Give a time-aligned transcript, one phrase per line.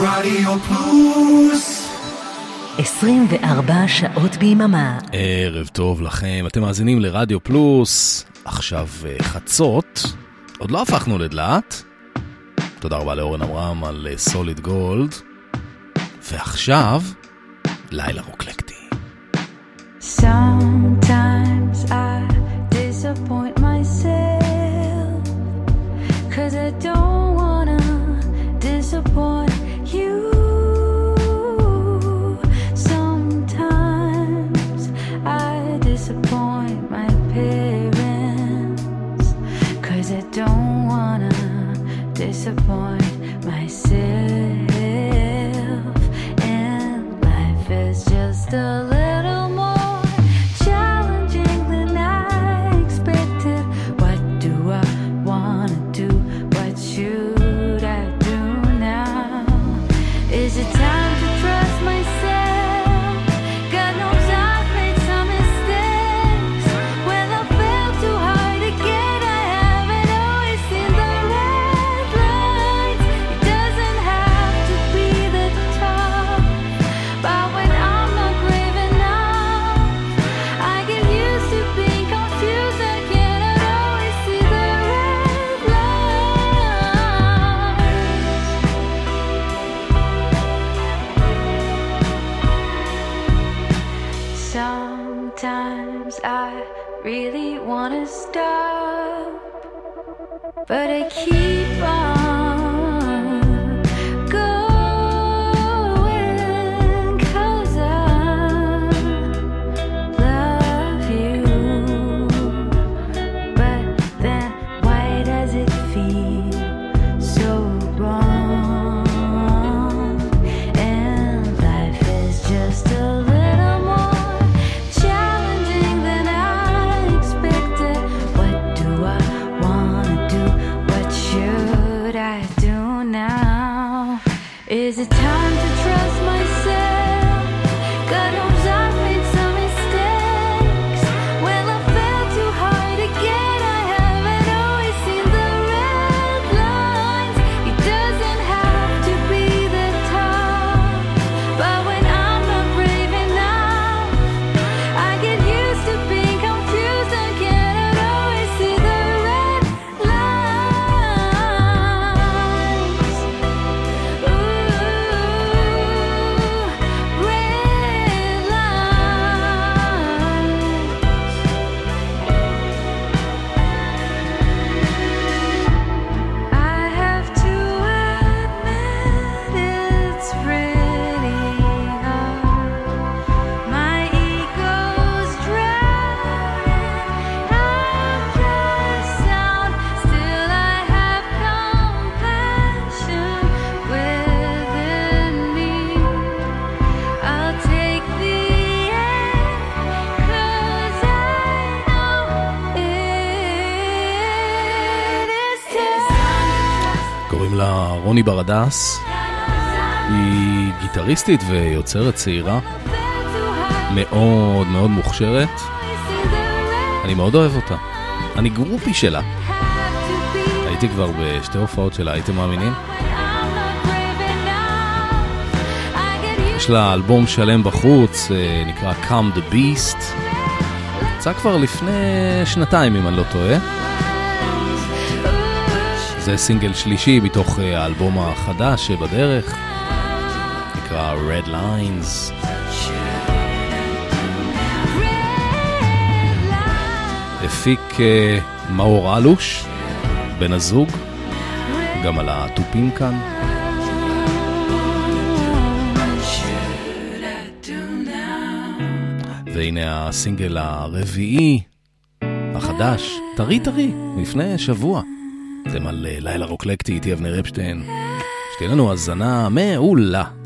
[0.00, 1.88] רדיו פלוס
[2.78, 4.98] 24 שעות ביממה.
[5.12, 10.12] ערב טוב לכם, אתם מאזינים לרדיו פלוס, עכשיו אה, חצות,
[10.58, 11.82] עוד לא הפכנו לדלעת.
[12.80, 15.14] תודה רבה לאורן עמרם על סוליד גולד.
[16.32, 17.02] ועכשיו,
[17.90, 18.74] לילה רוקלקטי.
[20.00, 22.18] Sometimes I
[22.70, 25.22] disappoint myself
[26.34, 27.80] Cause I don't wanna
[28.68, 29.47] disappoint
[42.38, 43.98] disappoint myself.
[46.44, 48.87] And life is just a
[100.68, 101.37] but I keep
[208.18, 209.00] רוני ברדס,
[210.08, 212.60] היא גיטריסטית ויוצרת צעירה,
[213.94, 215.48] מאוד מאוד מוכשרת,
[217.04, 217.76] אני מאוד אוהב אותה.
[218.36, 219.20] אני גרופי שלה,
[220.66, 222.72] הייתי כבר בשתי הופעות שלה, הייתם מאמינים?
[226.56, 230.02] יש לה אלבום שלם בחוץ, אה, נקרא Come the Beast.
[231.16, 231.90] יצא כבר לפני
[232.44, 233.77] שנתיים, אם אני לא טועה.
[236.30, 239.56] זה סינגל שלישי מתוך אה, האלבום החדש שבדרך,
[240.76, 242.32] נקרא Red Lines.
[247.44, 248.38] הפיק אה,
[248.70, 249.64] מאור אלוש,
[250.38, 250.88] בן הזוג,
[252.04, 253.18] גם על התופים כאן.
[259.54, 261.60] והנה הסינגל הרביעי,
[262.54, 263.92] החדש, טרי טרי,
[264.22, 265.02] לפני שבוע.
[265.70, 267.82] אתם על אה, לילה רוקלקטי, איתי אבנר אפשטיין.
[268.54, 270.37] שתהיה לנו האזנה מעולה.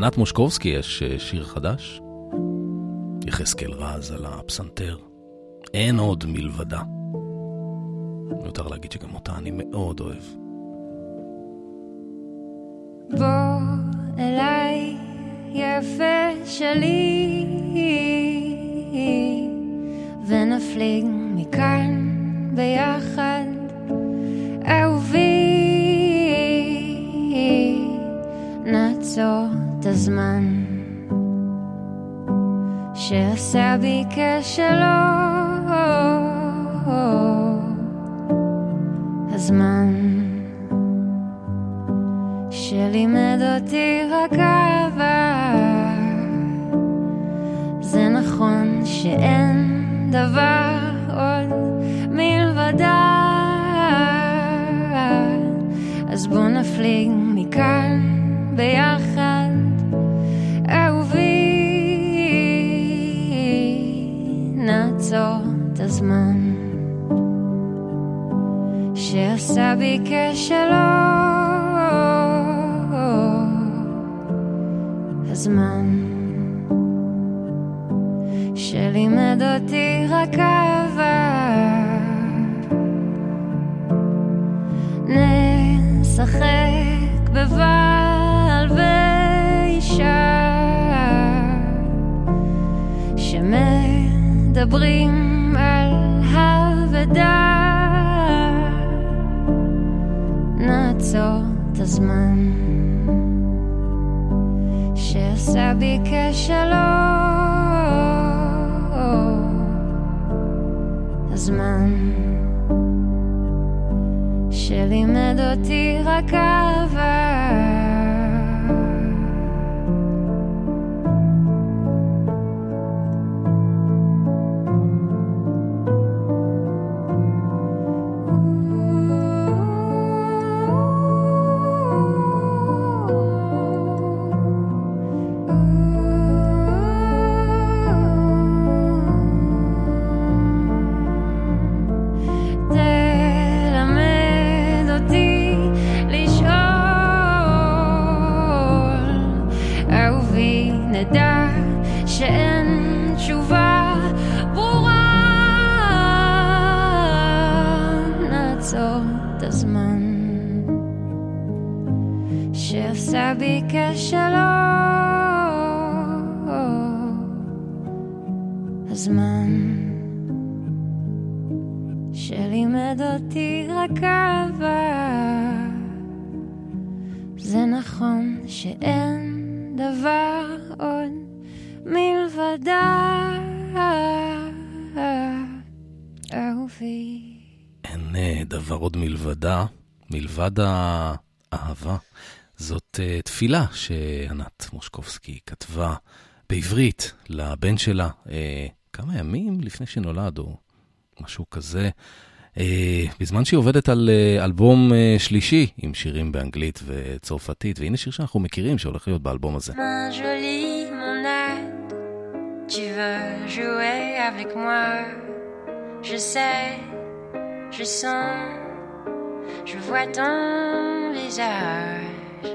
[0.00, 2.00] לענת מושקובסקי יש אה, שיר חדש.
[3.26, 4.96] יחזקאל רז על הפסנתר.
[5.74, 6.82] אין עוד מלבדה.
[8.42, 10.22] מיותר להגיד שגם אותה אני מאוד אוהב.
[13.10, 13.26] בוא
[14.18, 14.96] אליי,
[15.52, 17.46] יפה שלי,
[20.26, 21.19] ונפליג
[30.10, 30.64] הזמן
[32.94, 35.39] שעשה בי כשלום.
[69.70, 70.70] שעשה בי כשלום.
[75.30, 75.86] הזמן
[78.54, 80.38] שלימד אותי רק
[102.00, 102.50] הזמן
[104.94, 106.70] שעשה בי כשלום.
[111.32, 111.90] הזמן
[114.50, 116.34] שלימד אותי רק
[189.40, 189.64] מלבדה,
[190.10, 190.50] מלבד
[191.52, 191.96] האהבה.
[192.56, 195.94] זאת אה, תפילה שענת מושקובסקי כתבה
[196.50, 200.56] בעברית לבן שלה אה, כמה ימים לפני שנולד, או
[201.20, 201.90] משהו כזה.
[202.58, 208.12] אה, בזמן שהיא עובדת על אה, אלבום אה, שלישי עם שירים באנגלית וצרפתית, והנה שיר
[208.12, 209.72] שאנחנו מכירים שהולך להיות באלבום הזה.
[212.76, 214.86] Tu veux jouer avec moi.
[216.08, 216.66] Je sais,
[217.76, 218.69] je sens,
[219.64, 222.50] je vois ton visage.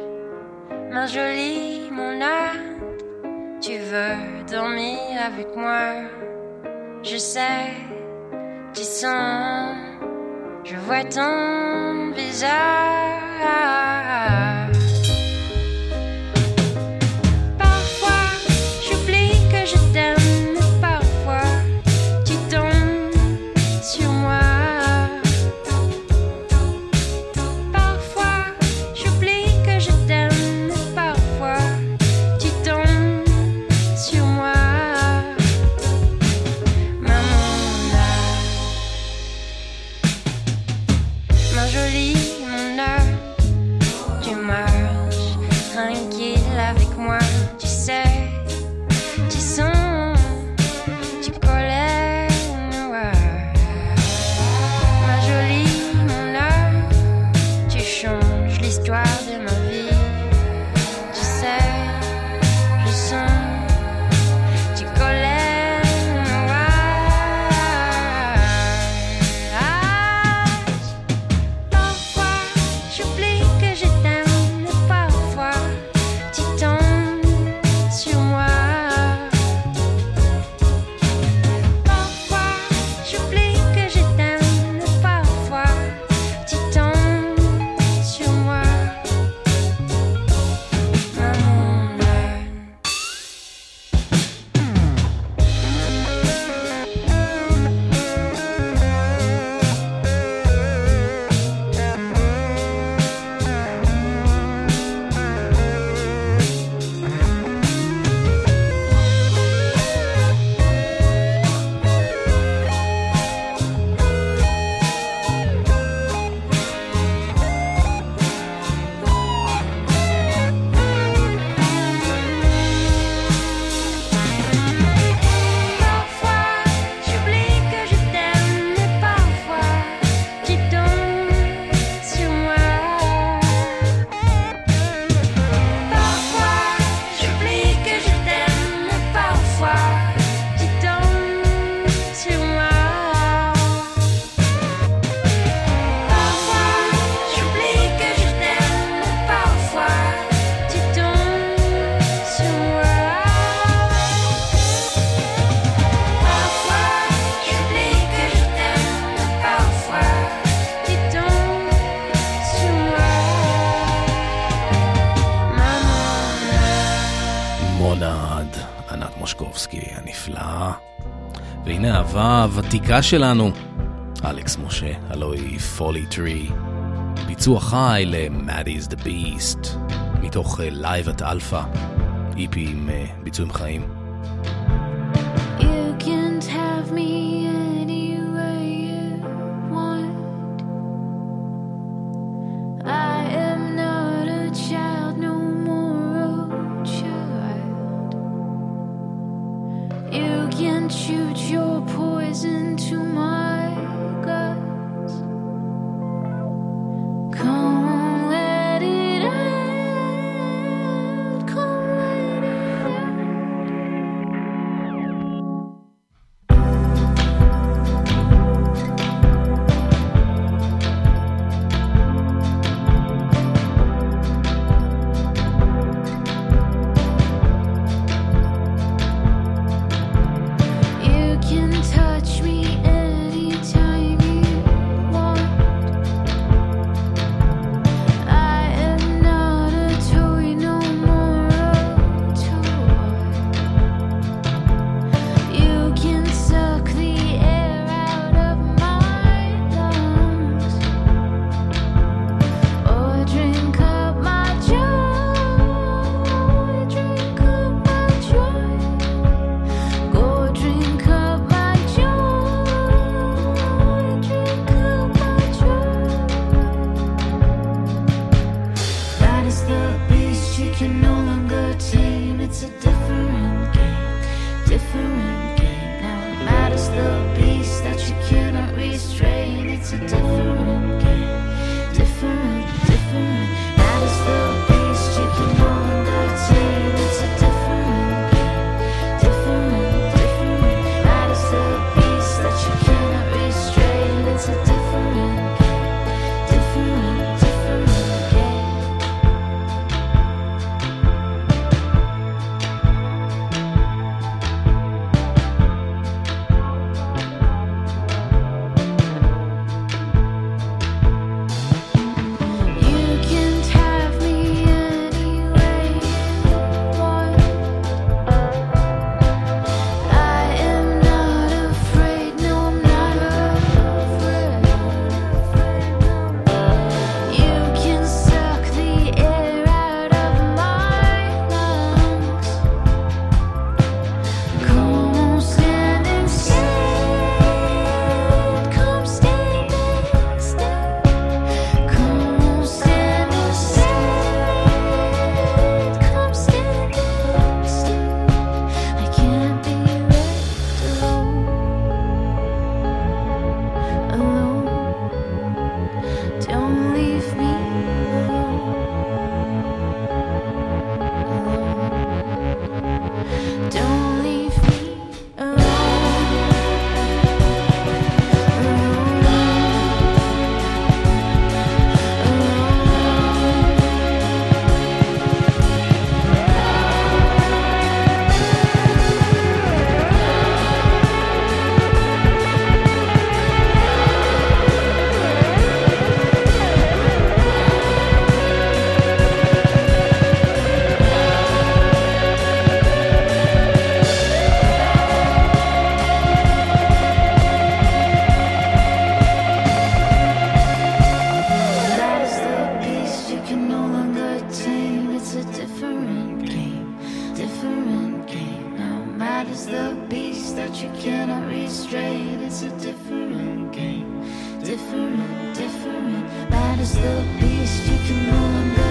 [0.92, 2.80] Main jolie, mon âne,
[3.62, 6.04] tu veux dormir avec moi.
[7.04, 7.74] Je sais,
[8.74, 9.76] tu sens,
[10.64, 12.96] je vois ton visage.
[46.56, 47.65] love les coins
[169.26, 170.72] מושקובסקי הנפלאה.
[171.66, 173.52] והנה האהבה הוותיקה שלנו,
[174.26, 176.50] אלכס משה, הלוא היא פולי טרי.
[177.28, 179.78] ביצוע חי ל-Mad is the Beast,
[180.22, 181.62] מתוך Live at Alpha,
[182.38, 183.95] EP עם אה, ביצועים חיים.
[416.50, 418.85] that is the beast you can run.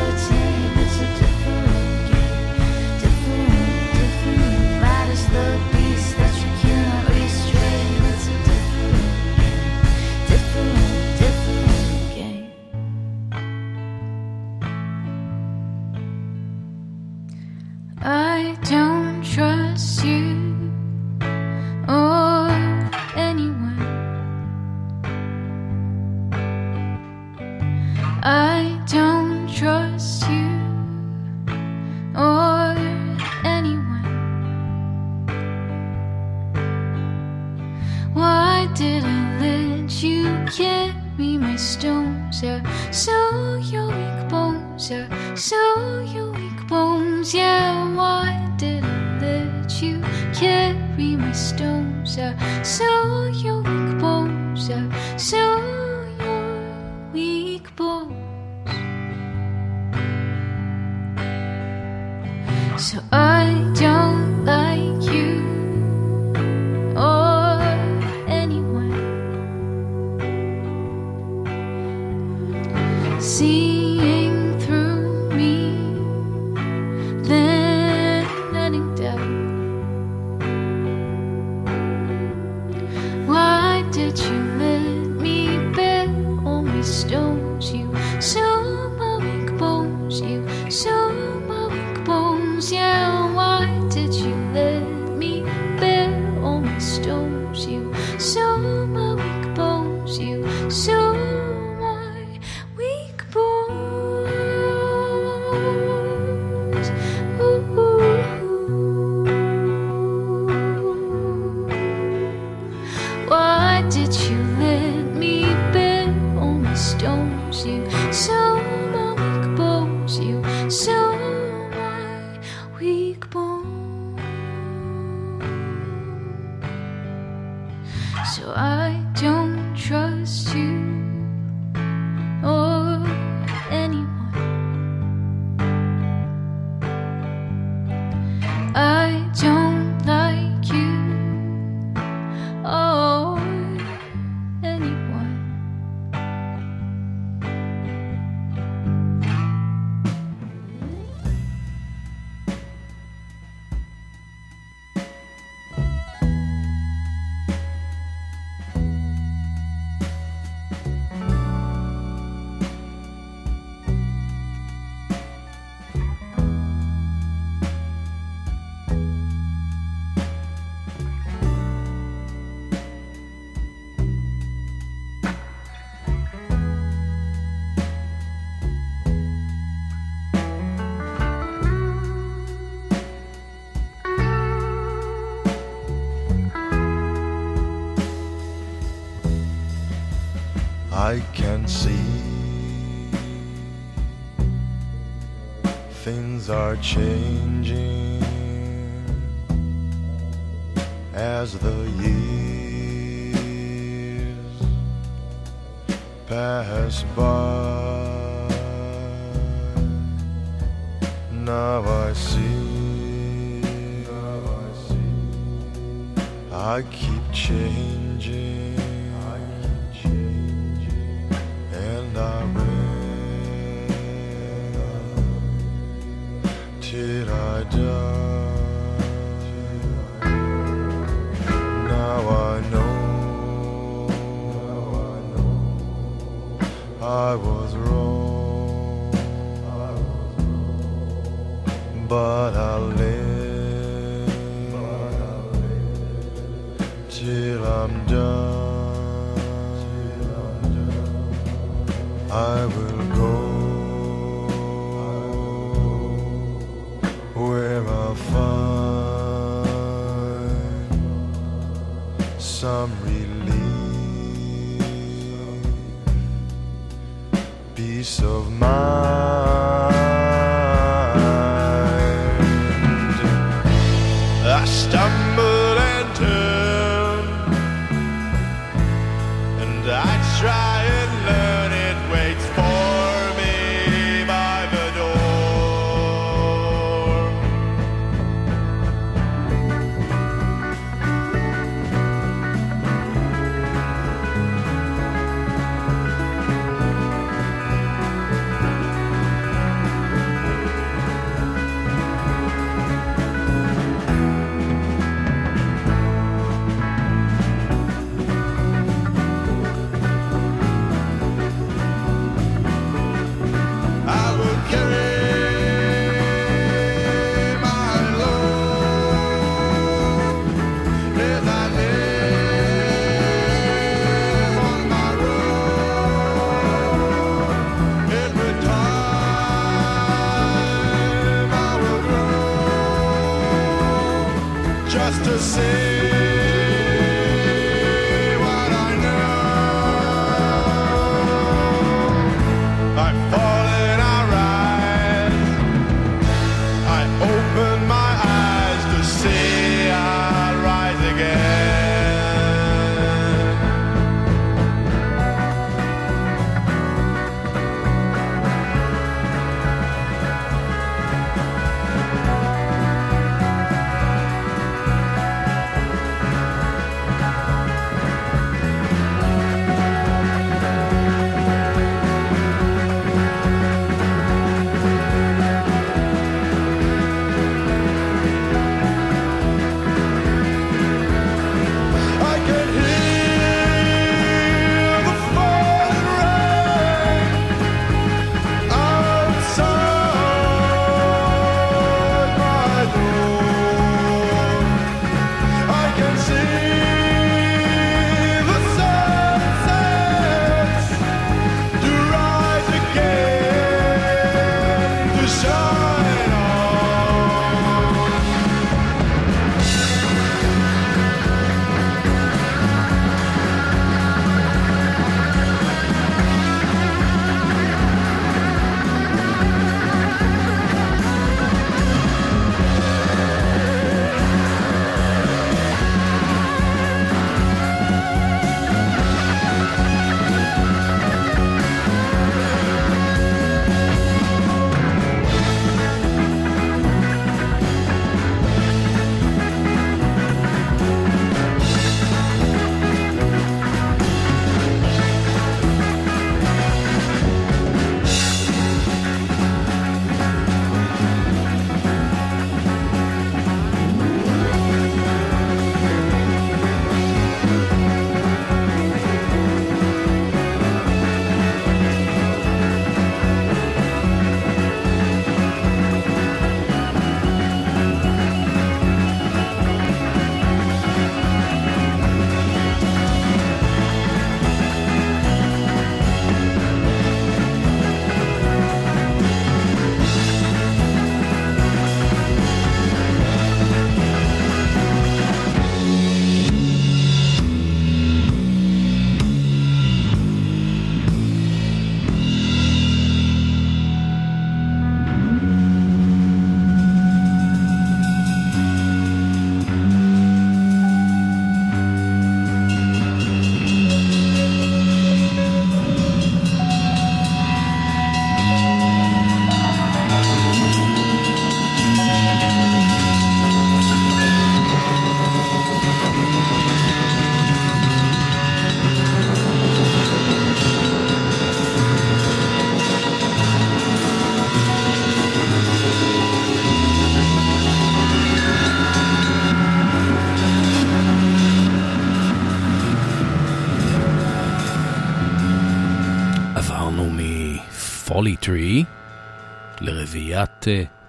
[191.64, 191.96] can see
[196.04, 198.22] things are changing
[201.14, 203.34] as the years
[206.26, 207.32] pass by.
[211.32, 213.60] Now I see.
[214.06, 215.14] Now I see.
[216.52, 218.03] I keep changing.
[242.34, 244.26] but I live,
[244.72, 249.38] but I live till I'm done.
[250.42, 251.28] I'm done.
[252.32, 253.34] I will go,
[255.10, 258.58] I will go where I find
[262.40, 264.82] some relief,
[267.76, 269.23] peace of mind.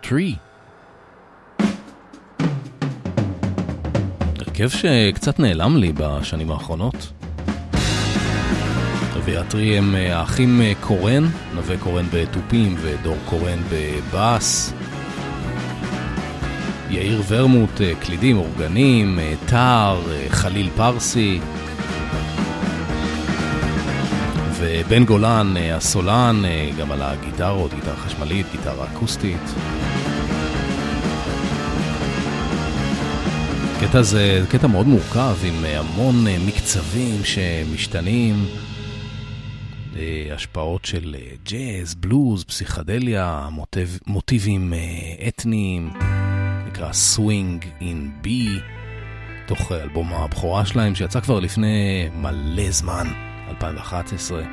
[0.09, 0.35] טרי.
[4.39, 7.11] הרכב שקצת נעלם לי בשנים האחרונות.
[9.15, 11.23] רביעיית טרי הם אה, האחים אה, קורן,
[11.55, 14.73] נווה קורן בתופים ודור קורן בבאס.
[16.89, 21.39] יאיר ורמוט, אה, קלידים, אורגנים, טאר, חליל פרסי.
[24.59, 26.41] ובן גולן, הסולן,
[26.79, 29.53] גם על הגיטרות, גיטרה חשמלית, גיטרה אקוסטית.
[33.95, 36.15] קטע זה קטע מאוד מורכב עם המון
[36.47, 38.35] מקצבים שמשתנים.
[40.31, 44.73] השפעות של ג'אז, בלוז, פסיכדליה, מוטיב, מוטיבים
[45.27, 45.89] אתניים,
[46.67, 48.59] נקרא Swing in B,
[49.47, 53.07] תוך אלבום הבכורה שלהם שיצא כבר לפני מלא זמן,
[53.49, 54.43] 2011.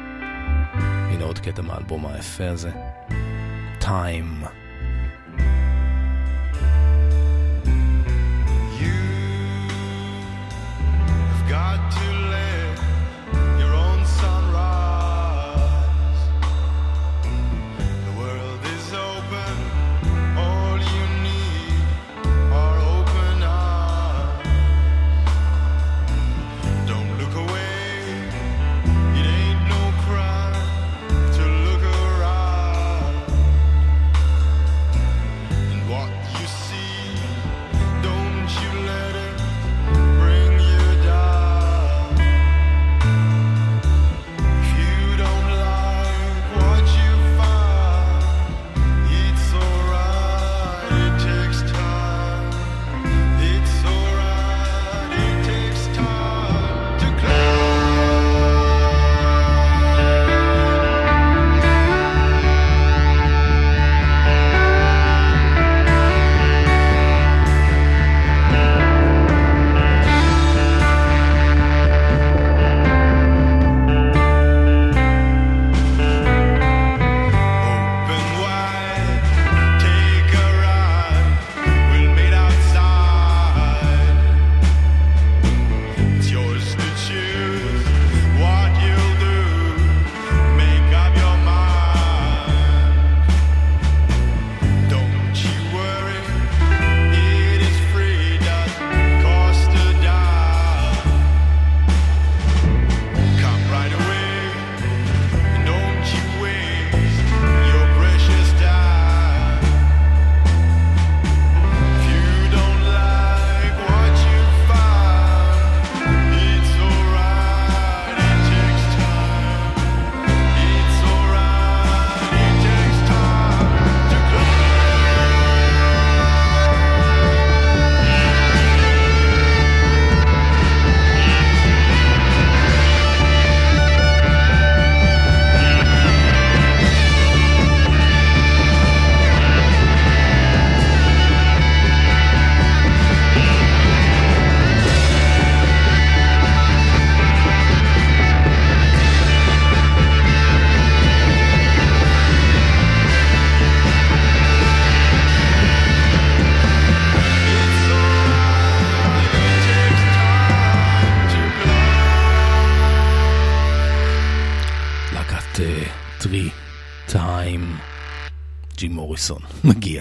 [1.11, 2.70] הנה עוד קטע מהאלבום היפה הזה,
[3.81, 4.62] Time.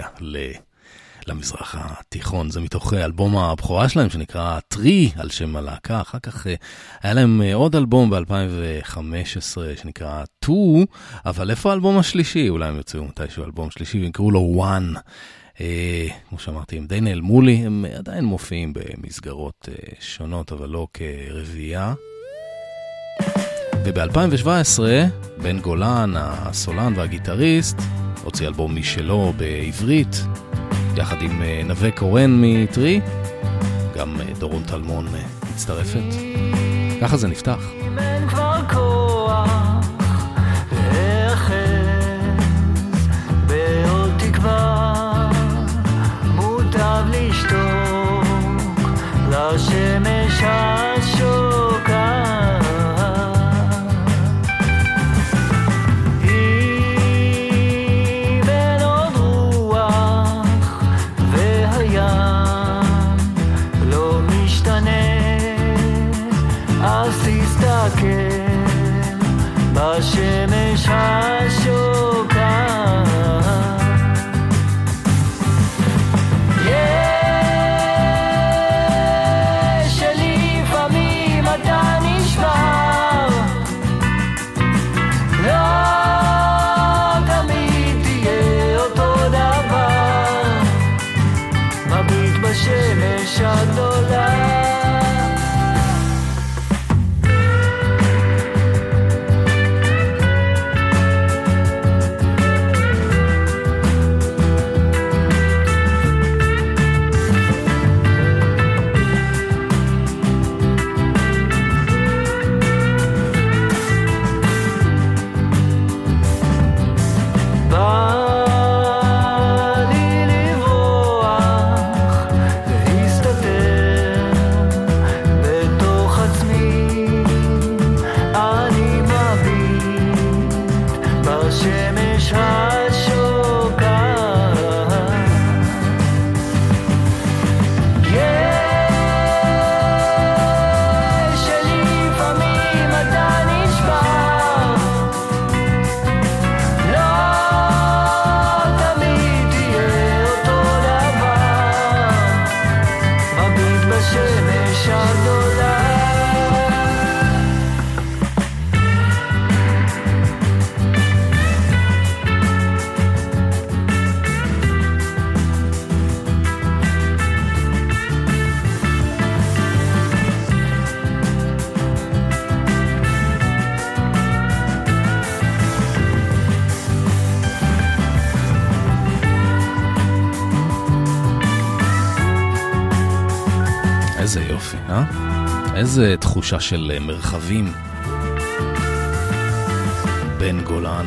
[0.02, 0.52] מגיע ל...
[1.26, 6.46] למזרח התיכון, זה מתוך אה, אלבום הבכורה שלהם שנקרא Three על שם הלהקה, אחר כך
[6.46, 6.54] אה,
[7.02, 10.84] היה להם אה, עוד אלבום ב-2015 שנקרא Two,
[11.26, 12.48] אבל איפה האלבום השלישי?
[12.48, 14.92] אולי הם יוציאו מתישהו אלבום שלישי ויקראו לו One.
[15.60, 20.86] אה, כמו שאמרתי, הם די נעלמו לי, הם עדיין מופיעים במסגרות אה, שונות, אבל לא
[20.94, 21.94] כרביעייה.
[23.84, 24.80] וב-2017,
[25.42, 27.76] בן גולן, הסולן והגיטריסט,
[28.24, 30.24] הוציא אלבום משלו בעברית,
[30.96, 33.00] יחד עם אה, נווה קורן מטרי,
[33.96, 35.20] גם אה, דורון טלמון אה,
[35.52, 36.14] מצטרפת.
[37.00, 37.58] ככה זה נפתח.
[37.86, 38.52] אם אין כבר.
[92.52, 94.41] 这些脸上都来。
[186.42, 187.72] תחושה של אה, מרחבים.
[190.38, 191.06] בן גולן,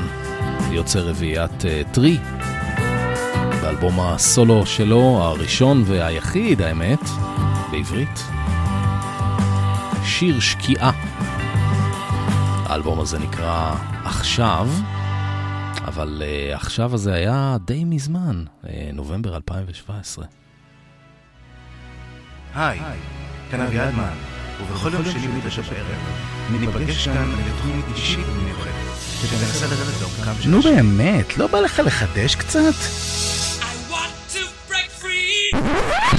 [0.71, 2.17] יוצא רביעיית אה, טרי,
[3.61, 6.99] באלבום הסולו שלו, הראשון והיחיד, האמת,
[7.71, 8.23] בעברית.
[10.03, 10.91] שיר שקיעה.
[12.65, 13.75] האלבום הזה נקרא
[14.05, 14.69] עכשיו,
[15.85, 20.25] אבל uh, עכשיו הזה היה די מזמן, uh, נובמבר 2017.
[22.55, 22.79] היי,
[23.51, 25.99] כאן אביעד מן, ובכל יום שני בתשע בערב,
[26.51, 28.73] ניפגש כאן לתוכנית אישית ומיוחדת,
[29.21, 30.61] שתנסה לרדת לעומקם של נו.
[30.61, 32.73] באמת, לא בא לך לחדש קצת?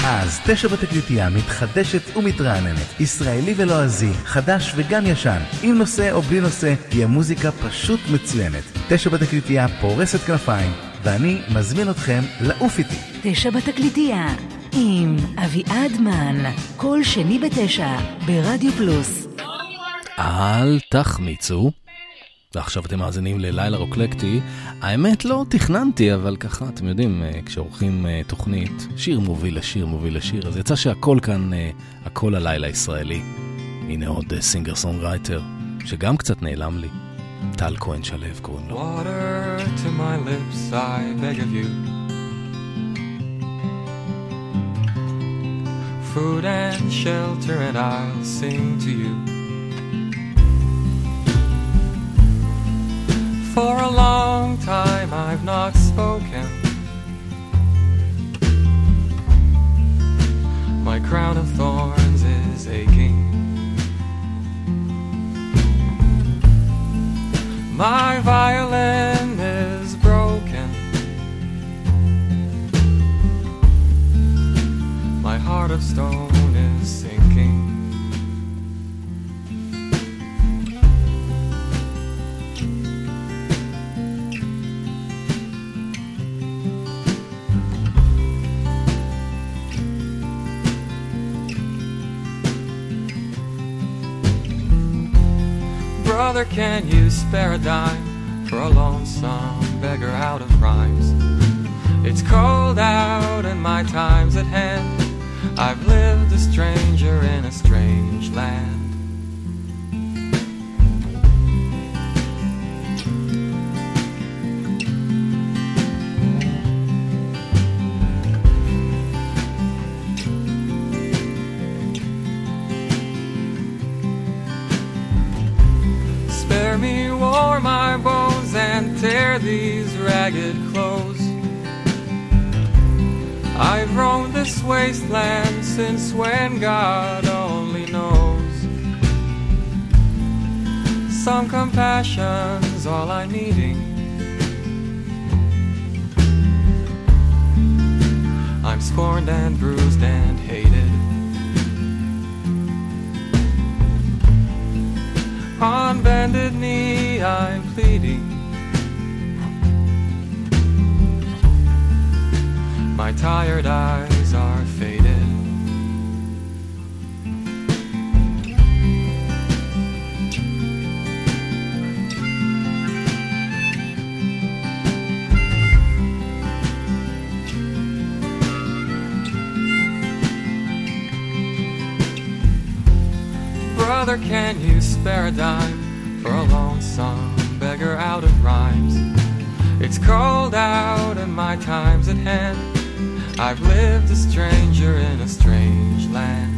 [0.04, 6.74] אז תשע בתקליטייה מתחדשת ומתרעננת, ישראלי ולועזי, חדש וגם ישן, עם נושא או בלי נושא,
[6.88, 8.62] תהיה מוזיקה פשוט מצוינת.
[8.88, 10.72] תשע בתקליטייה פורסת כנפיים,
[11.02, 12.96] ואני מזמין אתכם לעוף איתי.
[13.22, 14.26] תשע בתקליטייה,
[14.78, 17.96] עם אביעד מן, כל שני בתשע,
[18.26, 19.26] ברדיו פלוס.
[20.18, 21.70] אל תחמיצו.
[22.54, 24.40] ועכשיו אתם מאזינים ללילה רוקלקטי.
[24.82, 30.16] האמת לא תכננתי, אבל ככה, אתם יודעים, אה, כשעורכים אה, תוכנית, שיר מוביל לשיר מוביל
[30.16, 31.70] לשיר, אז יצא שהכל כאן, אה,
[32.04, 33.20] הכל הלילה ישראלי.
[33.88, 35.40] הנה עוד singer songwriter,
[35.84, 36.88] שגם קצת נעלם לי.
[37.56, 38.76] טל כהן שלו קוראים לו.
[38.76, 42.05] Water to my lips, I beg of you.
[46.16, 49.14] Food and shelter, and I'll sing to you.
[53.52, 56.46] For a long time I've not spoken.
[60.82, 63.18] My crown of thorns is aching.
[67.76, 69.36] My violin
[75.26, 77.66] My heart of stone is sinking.
[96.04, 101.10] Brother, can you spare a dime for a lonesome beggar out of rhymes?
[102.06, 105.05] It's cold out and my time's at hand.
[105.58, 108.72] I've lived a stranger in a strange land.
[126.30, 131.20] Spare me, warm my bones, and tear these ragged clothes.
[133.58, 138.54] I've roamed this wasteland since when God only knows.
[141.24, 143.76] Some compassion's all I'm needing.
[148.64, 150.92] I'm scorned and bruised and hated.
[155.60, 158.24] On bended knee, I'm pleading.
[162.96, 165.16] My tired eyes are faded.
[183.76, 188.94] Brother, can you spare a dime for a lonesome beggar out of rhymes?
[189.80, 192.75] It's cold out and my time's at hand.
[193.38, 196.55] I've lived a stranger in a strange land.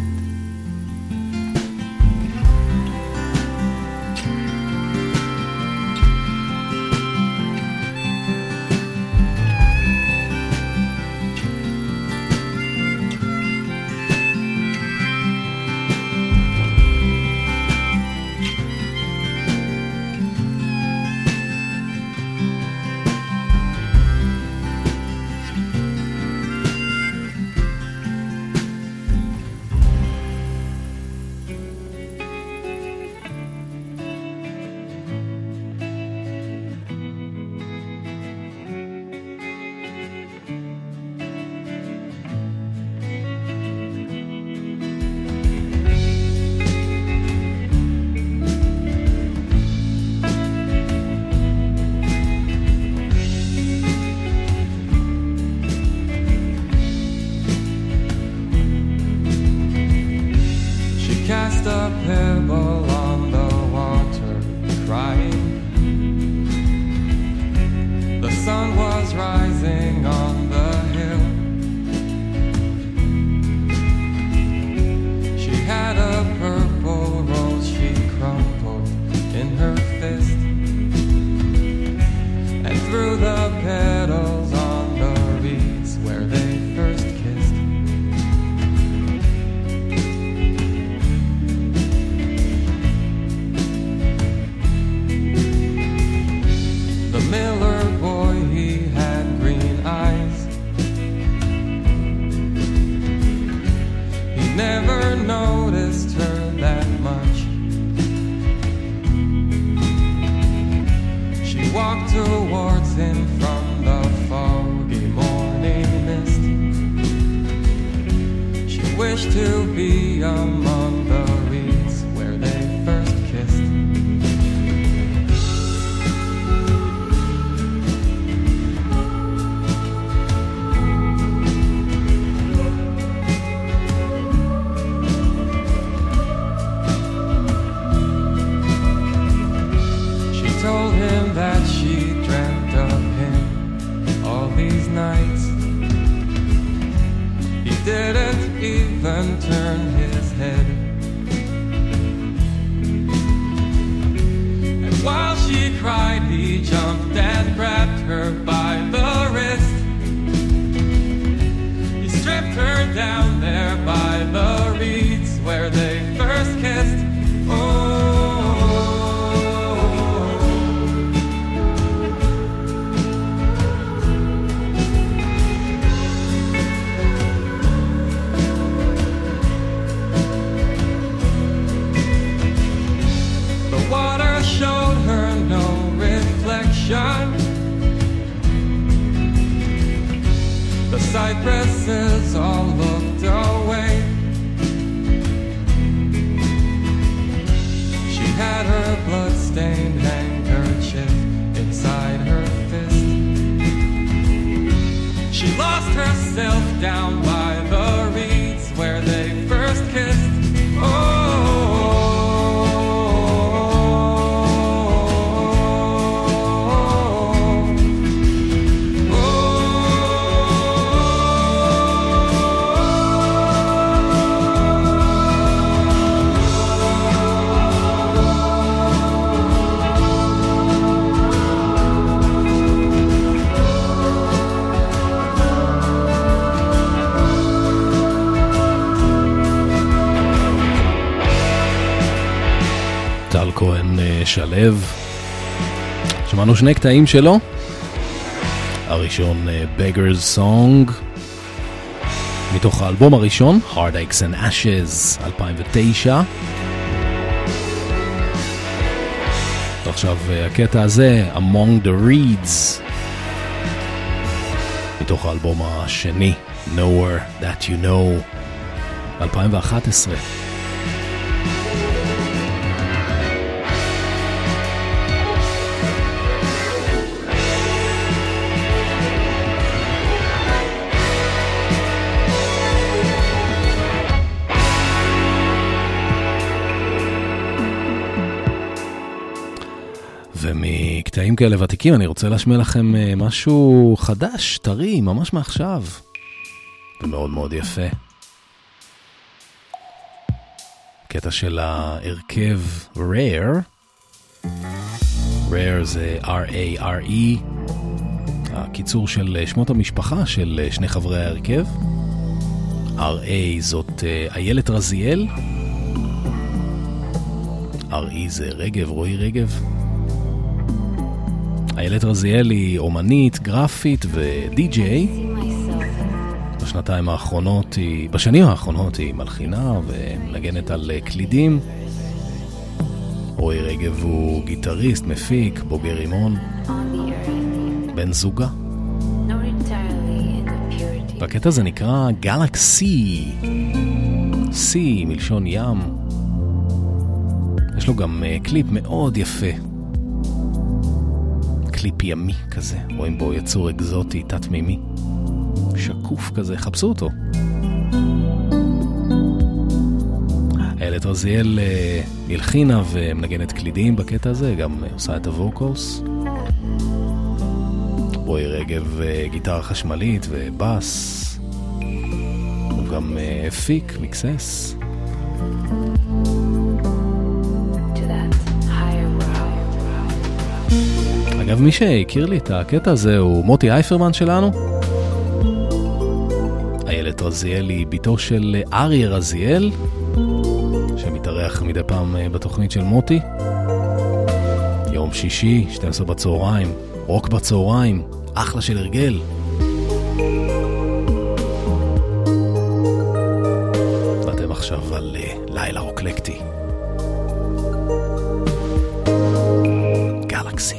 [246.58, 247.38] שני קטעים שלו.
[248.86, 250.92] הראשון, אה, Beggar's Song,
[252.54, 256.20] מתוך האלבום הראשון, Heartaches and Ashes, 2009.
[259.84, 262.82] ועכשיו אה, הקטע הזה, Among the Reeds,
[265.00, 266.32] מתוך האלבום השני,
[266.76, 268.22] Nowhere That You Know,
[269.20, 270.37] 2011.
[291.18, 295.82] ומקטעים כאלה ותיקים אני רוצה להשמיע לכם אה, משהו חדש, טרי, ממש מעכשיו.
[297.02, 297.86] ומאוד מאוד יפה.
[301.08, 302.60] קטע של ההרכב
[302.96, 303.60] Rare.
[305.50, 307.38] Rare זה R-A-R-E,
[308.52, 311.66] הקיצור של אה, שמות המשפחה של אה, שני חברי ההרכב.
[312.96, 314.04] R-A זאת
[314.34, 315.26] איילת רזיאל.
[317.90, 319.60] R-E זה רגב, רועי רגב.
[321.78, 325.08] איילת רזיאל היא אומנית, גרפית ודי-ג'יי.
[326.62, 331.60] בשנתיים האחרונות היא, בשנים האחרונות היא מלחינה ומנגנת על אה, קלידים.
[333.36, 336.36] רועי רגב הוא גיטריסט, מפיק, בוגר רימון,
[337.94, 338.48] בן זוגה.
[341.18, 343.24] והקטע הזה נקרא גלקסי.
[344.52, 345.78] Sea מלשון ים.
[347.76, 349.67] יש לו גם uh, קליפ מאוד יפה.
[351.80, 354.78] קליפ ימי כזה, רואים בו יצור אקזוטי, תת-מימי.
[355.76, 357.08] שקוף כזה, חפשו אותו.
[360.80, 366.02] איילת רזיאל אה, הלחינה ומנגנת קלידים בקטע הזה, גם עושה את ה vocals.
[368.14, 371.38] רועי רגב אה, גיטרה חשמלית ובאס.
[372.70, 374.76] הוא גם אה, הפיק, מיקסס.
[381.48, 384.50] אגב, מי שהכיר לי את הקטע הזה הוא מוטי אייפרמן שלנו.
[386.86, 389.70] איילת רזיאל היא בתו של אריה רזיאל,
[390.96, 393.20] שמתארח מדי פעם אה, בתוכנית של מוטי.
[394.92, 396.72] יום שישי, 12 בצהריים,
[397.06, 398.02] רוק בצהריים,
[398.34, 399.20] אחלה של הרגל.
[404.26, 406.38] ואתם עכשיו על אה, לילה רוקלקטי.
[410.26, 410.76] גלקסי.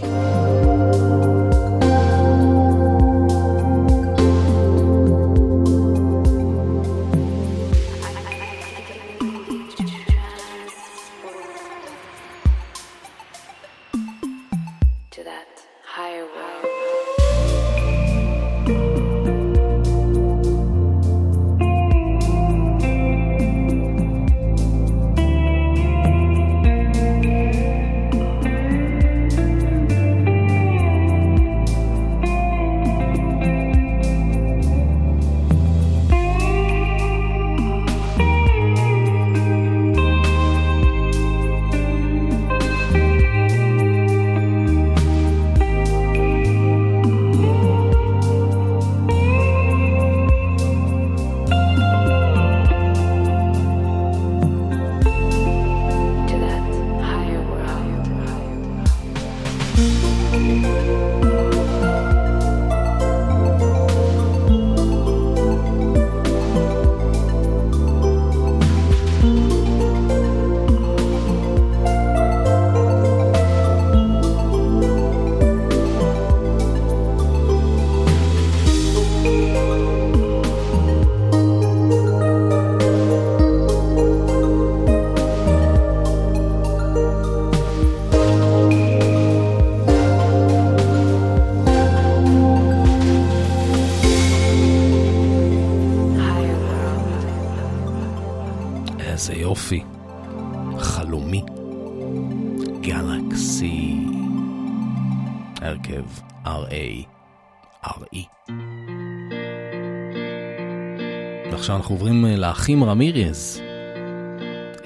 [112.70, 113.61] לאחים רמירז.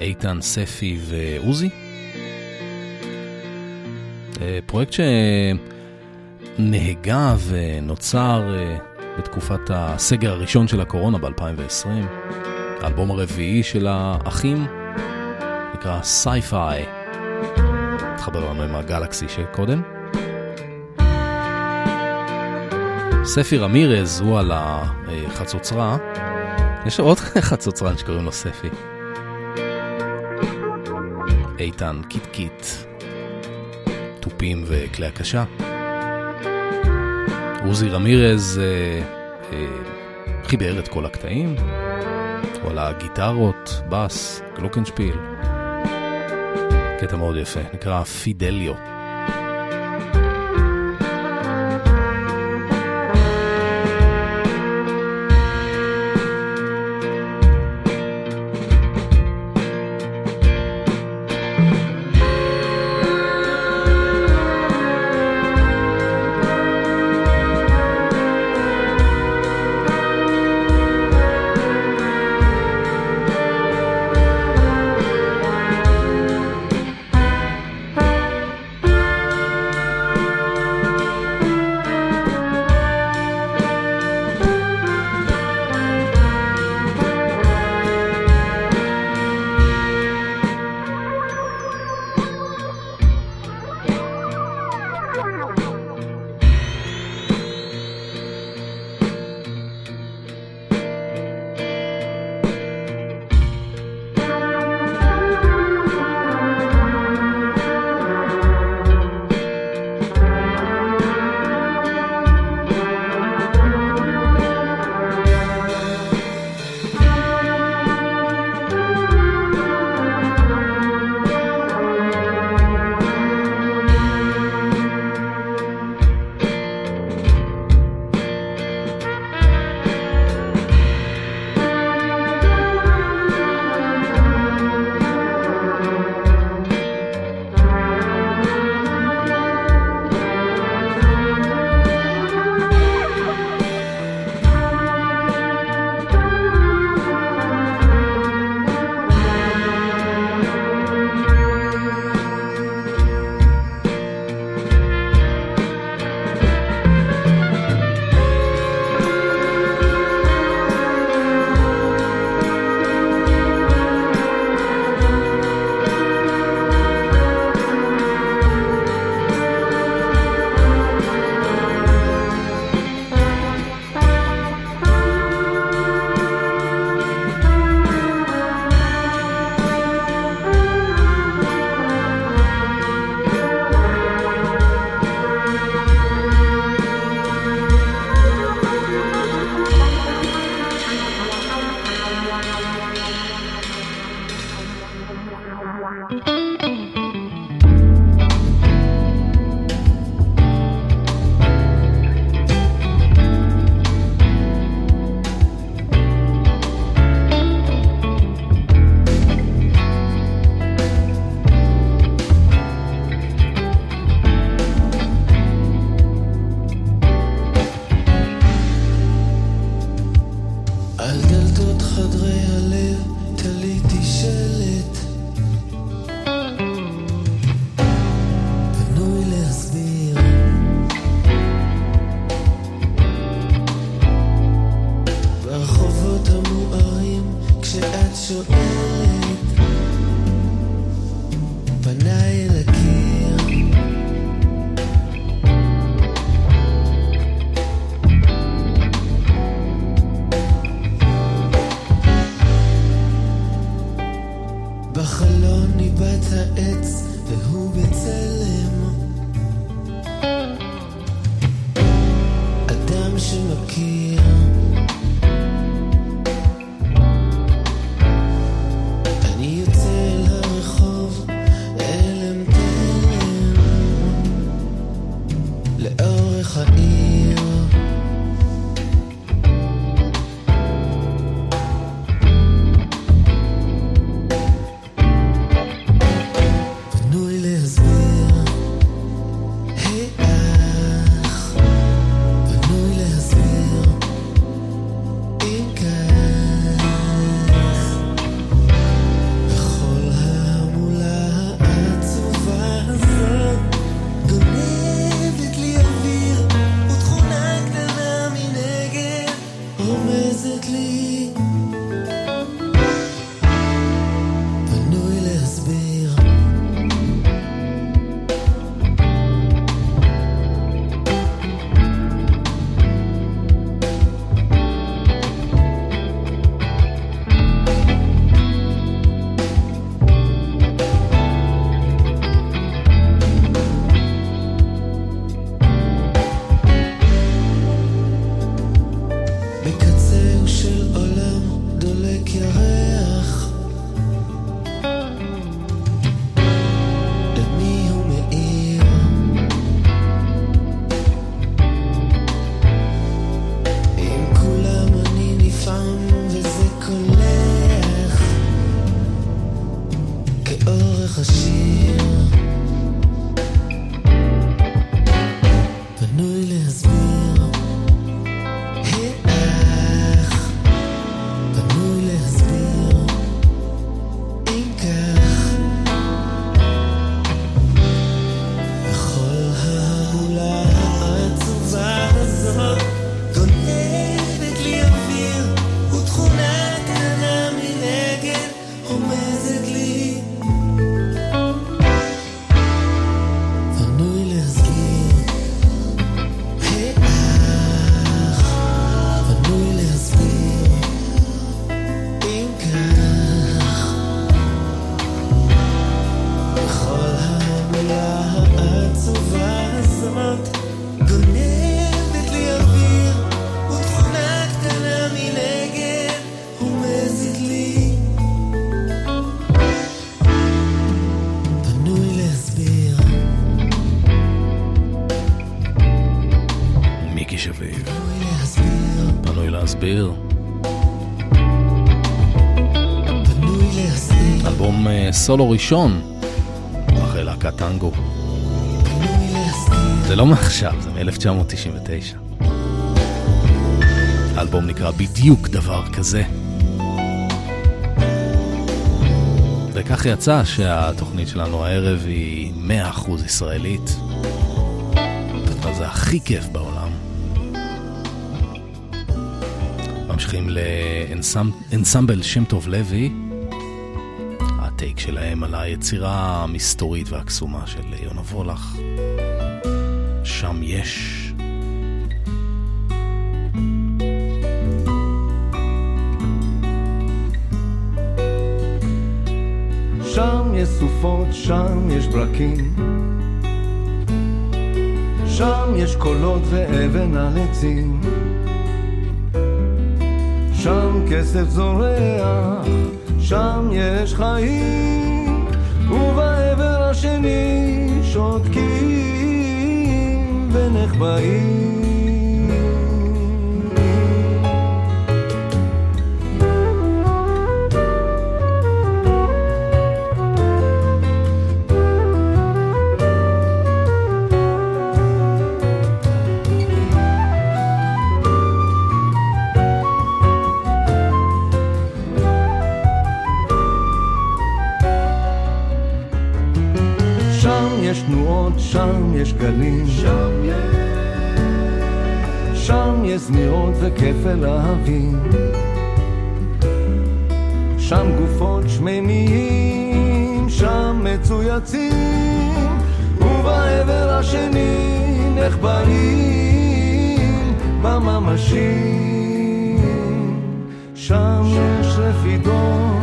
[0.00, 1.68] איתן, ספי ועוזי.
[4.40, 4.94] אה, פרויקט
[6.58, 8.76] שנהגה ונוצר אה,
[9.18, 11.88] בתקופת הסגר הראשון של הקורונה ב-2020.
[12.80, 14.66] האלבום הרביעי של האחים
[15.74, 16.84] נקרא Sci-Fi.
[18.00, 19.82] התחבר לנו עם ה Galaxy שקודם.
[23.24, 25.96] ספי רמירז הוא על החצוצרה.
[26.86, 27.18] יש עוד
[27.48, 28.68] חצוצרן שקוראים לו ספי.
[31.58, 32.66] איתן קיטקיט,
[34.20, 35.44] תופים וכלי הקשה.
[37.64, 39.02] עוזי רמירז אה,
[39.52, 39.66] אה,
[40.44, 41.56] חיבר את כל הקטעים,
[42.70, 45.14] על הגיטרות, בס, גלוקנשפיל.
[47.00, 48.93] קטע מאוד יפה, נקרא פידליו.
[435.24, 436.18] סולו ראשון
[437.04, 437.90] אחרי להקת טנגו.
[440.06, 442.16] זה לא מעכשיו, זה מ-1999.
[444.36, 446.22] האלבום נקרא בדיוק דבר כזה.
[449.72, 452.52] וכך יצא שהתוכנית שלנו הערב היא
[453.06, 453.96] 100% ישראלית.
[455.78, 456.90] זה הכי כיף בעולם.
[460.08, 463.12] ממשיכים לאנסמבל שם טוב לוי,
[465.04, 468.76] שלהם על היצירה המסתורית והקסומה של יונה וולך.
[470.24, 471.20] שם יש.
[480.14, 482.74] שם יש סופות, שם יש ברקים.
[485.26, 488.00] שם יש קולות ואבן על עצים.
[490.52, 492.66] שם כסף זורח,
[493.24, 495.46] שם יש חיים,
[495.90, 498.58] ובעבר השני שותקים
[500.52, 501.93] ונחבאים.
[529.44, 529.86] שם יש גלים.
[529.86, 530.54] שם יש.
[532.66, 535.18] שם יש זמירות וכפל אהבים.
[537.78, 542.78] שם גופות שמימיים, שם מצויצים,
[543.20, 544.76] ובעבר השני
[545.36, 546.74] נחבאים
[547.82, 549.04] בממשיים.
[550.94, 553.02] שם יש רפידות,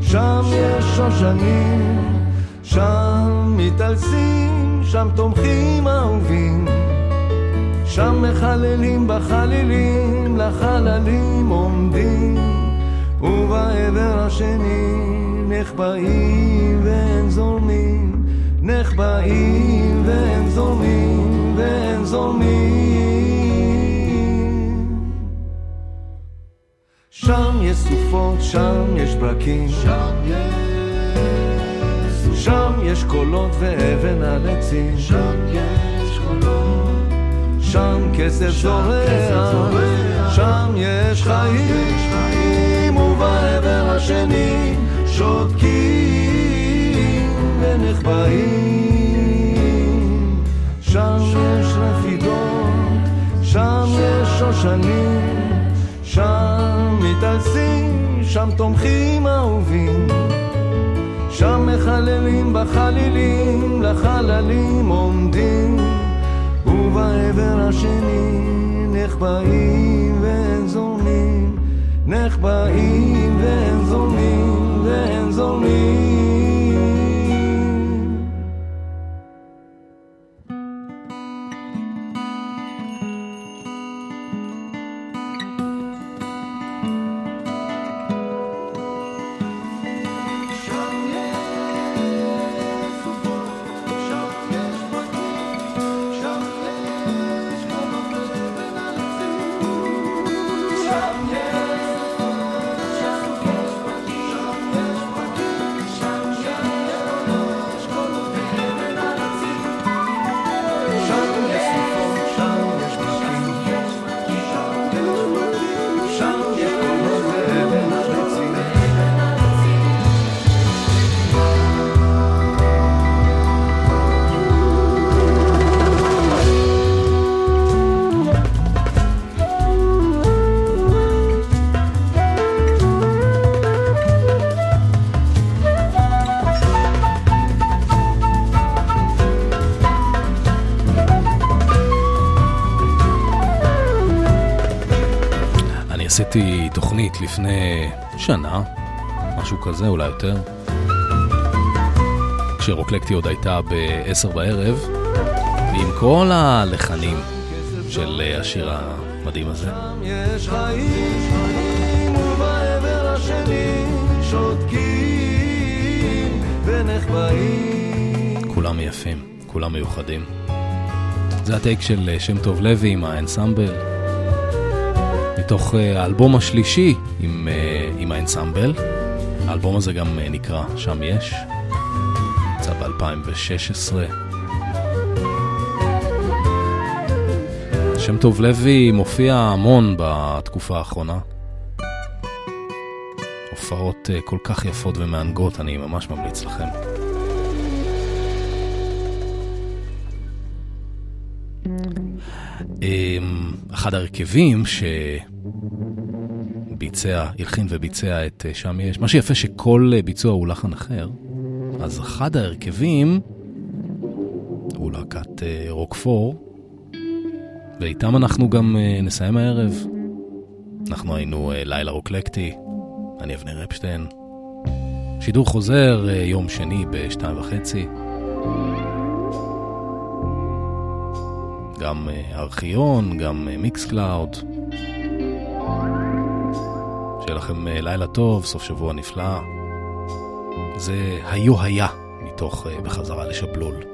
[0.00, 1.98] שם יש שושנים,
[2.62, 6.64] שם מתעלסים, שם תומכים אהובים.
[7.84, 12.36] שם מחללים בחללים, לחללים עומדים,
[13.20, 14.94] ובעבר השני
[15.48, 18.26] נחבאים ואין זורמים,
[18.62, 23.30] נחבאים ואין זורמים, ואין זורמים.
[27.10, 30.70] שם יש סופות, שם יש ברקים, שם יש...
[32.44, 36.88] שם יש קולות ואבן על עצים, שם יש קולות.
[37.60, 44.74] שם כסף זורח, שם יש חיים, ובעבר השני
[45.06, 45.60] שותקים
[47.60, 48.80] ונחבאים.
[50.80, 53.08] שם יש רפידות,
[53.42, 55.20] שם יש שושנים,
[56.02, 60.06] שם מתעלסים, שם תומכים אהובים.
[61.40, 65.76] שם מחללים בחלילים, לחללים עומדים,
[66.66, 71.56] ובעבר השני נחבאים ואין זורמים,
[72.06, 76.19] נחבאים ואין זורמים, ואין זורמים.
[148.20, 148.62] שנה,
[149.38, 150.36] משהו כזה, אולי יותר,
[152.58, 154.78] כשרוקלקטי עוד הייתה ב-10 בערב,
[155.72, 157.16] ועם כל הלחנים
[157.88, 159.70] של אה, השיר המדהים הזה.
[160.02, 163.84] יש חיים, ובעבר השני
[164.30, 164.82] שותקים
[166.64, 168.52] ונחבאים.
[168.54, 170.24] כולם יפים, כולם מיוחדים.
[171.44, 173.72] זה הטייק של אה, שם טוב לוי עם האנסמבל,
[175.38, 177.48] מתוך אה, האלבום השלישי עם,
[178.36, 178.72] עם האנסמבל.
[179.46, 181.34] האלבום הזה גם אה, נקרא שם יש,
[182.58, 183.94] יצא ב-2016.
[187.98, 191.18] שם טוב לוי מופיע המון בתקופה האחרונה.
[193.50, 196.64] הופעות אה, כל כך יפות ומענגות, אני ממש ממליץ לכם.
[202.82, 204.66] אמ, אחד ההרכבים
[206.80, 211.08] שביצע, הלחין וביצע את אה, שם יש, מה שיפה שכל אה, ביצוע הוא לחן אחר,
[211.80, 213.20] אז אחד ההרכבים
[214.76, 216.34] הוא להקת אה, רוקפור,
[217.80, 219.86] ואיתם אנחנו גם נסיים הערב.
[220.90, 222.52] אנחנו היינו לילה רוקלקטי,
[223.20, 224.06] אני אבנר אפשטיין.
[225.20, 227.86] שידור חוזר יום שני בשתיים וחצי.
[231.80, 234.36] גם ארכיון, גם Mixcloud.
[237.30, 239.40] שיהיה לכם אה, לילה טוב, סוף שבוע נפלא.
[240.76, 241.88] זה היו היה
[242.22, 243.89] מתוך אה, בחזרה לשבלול.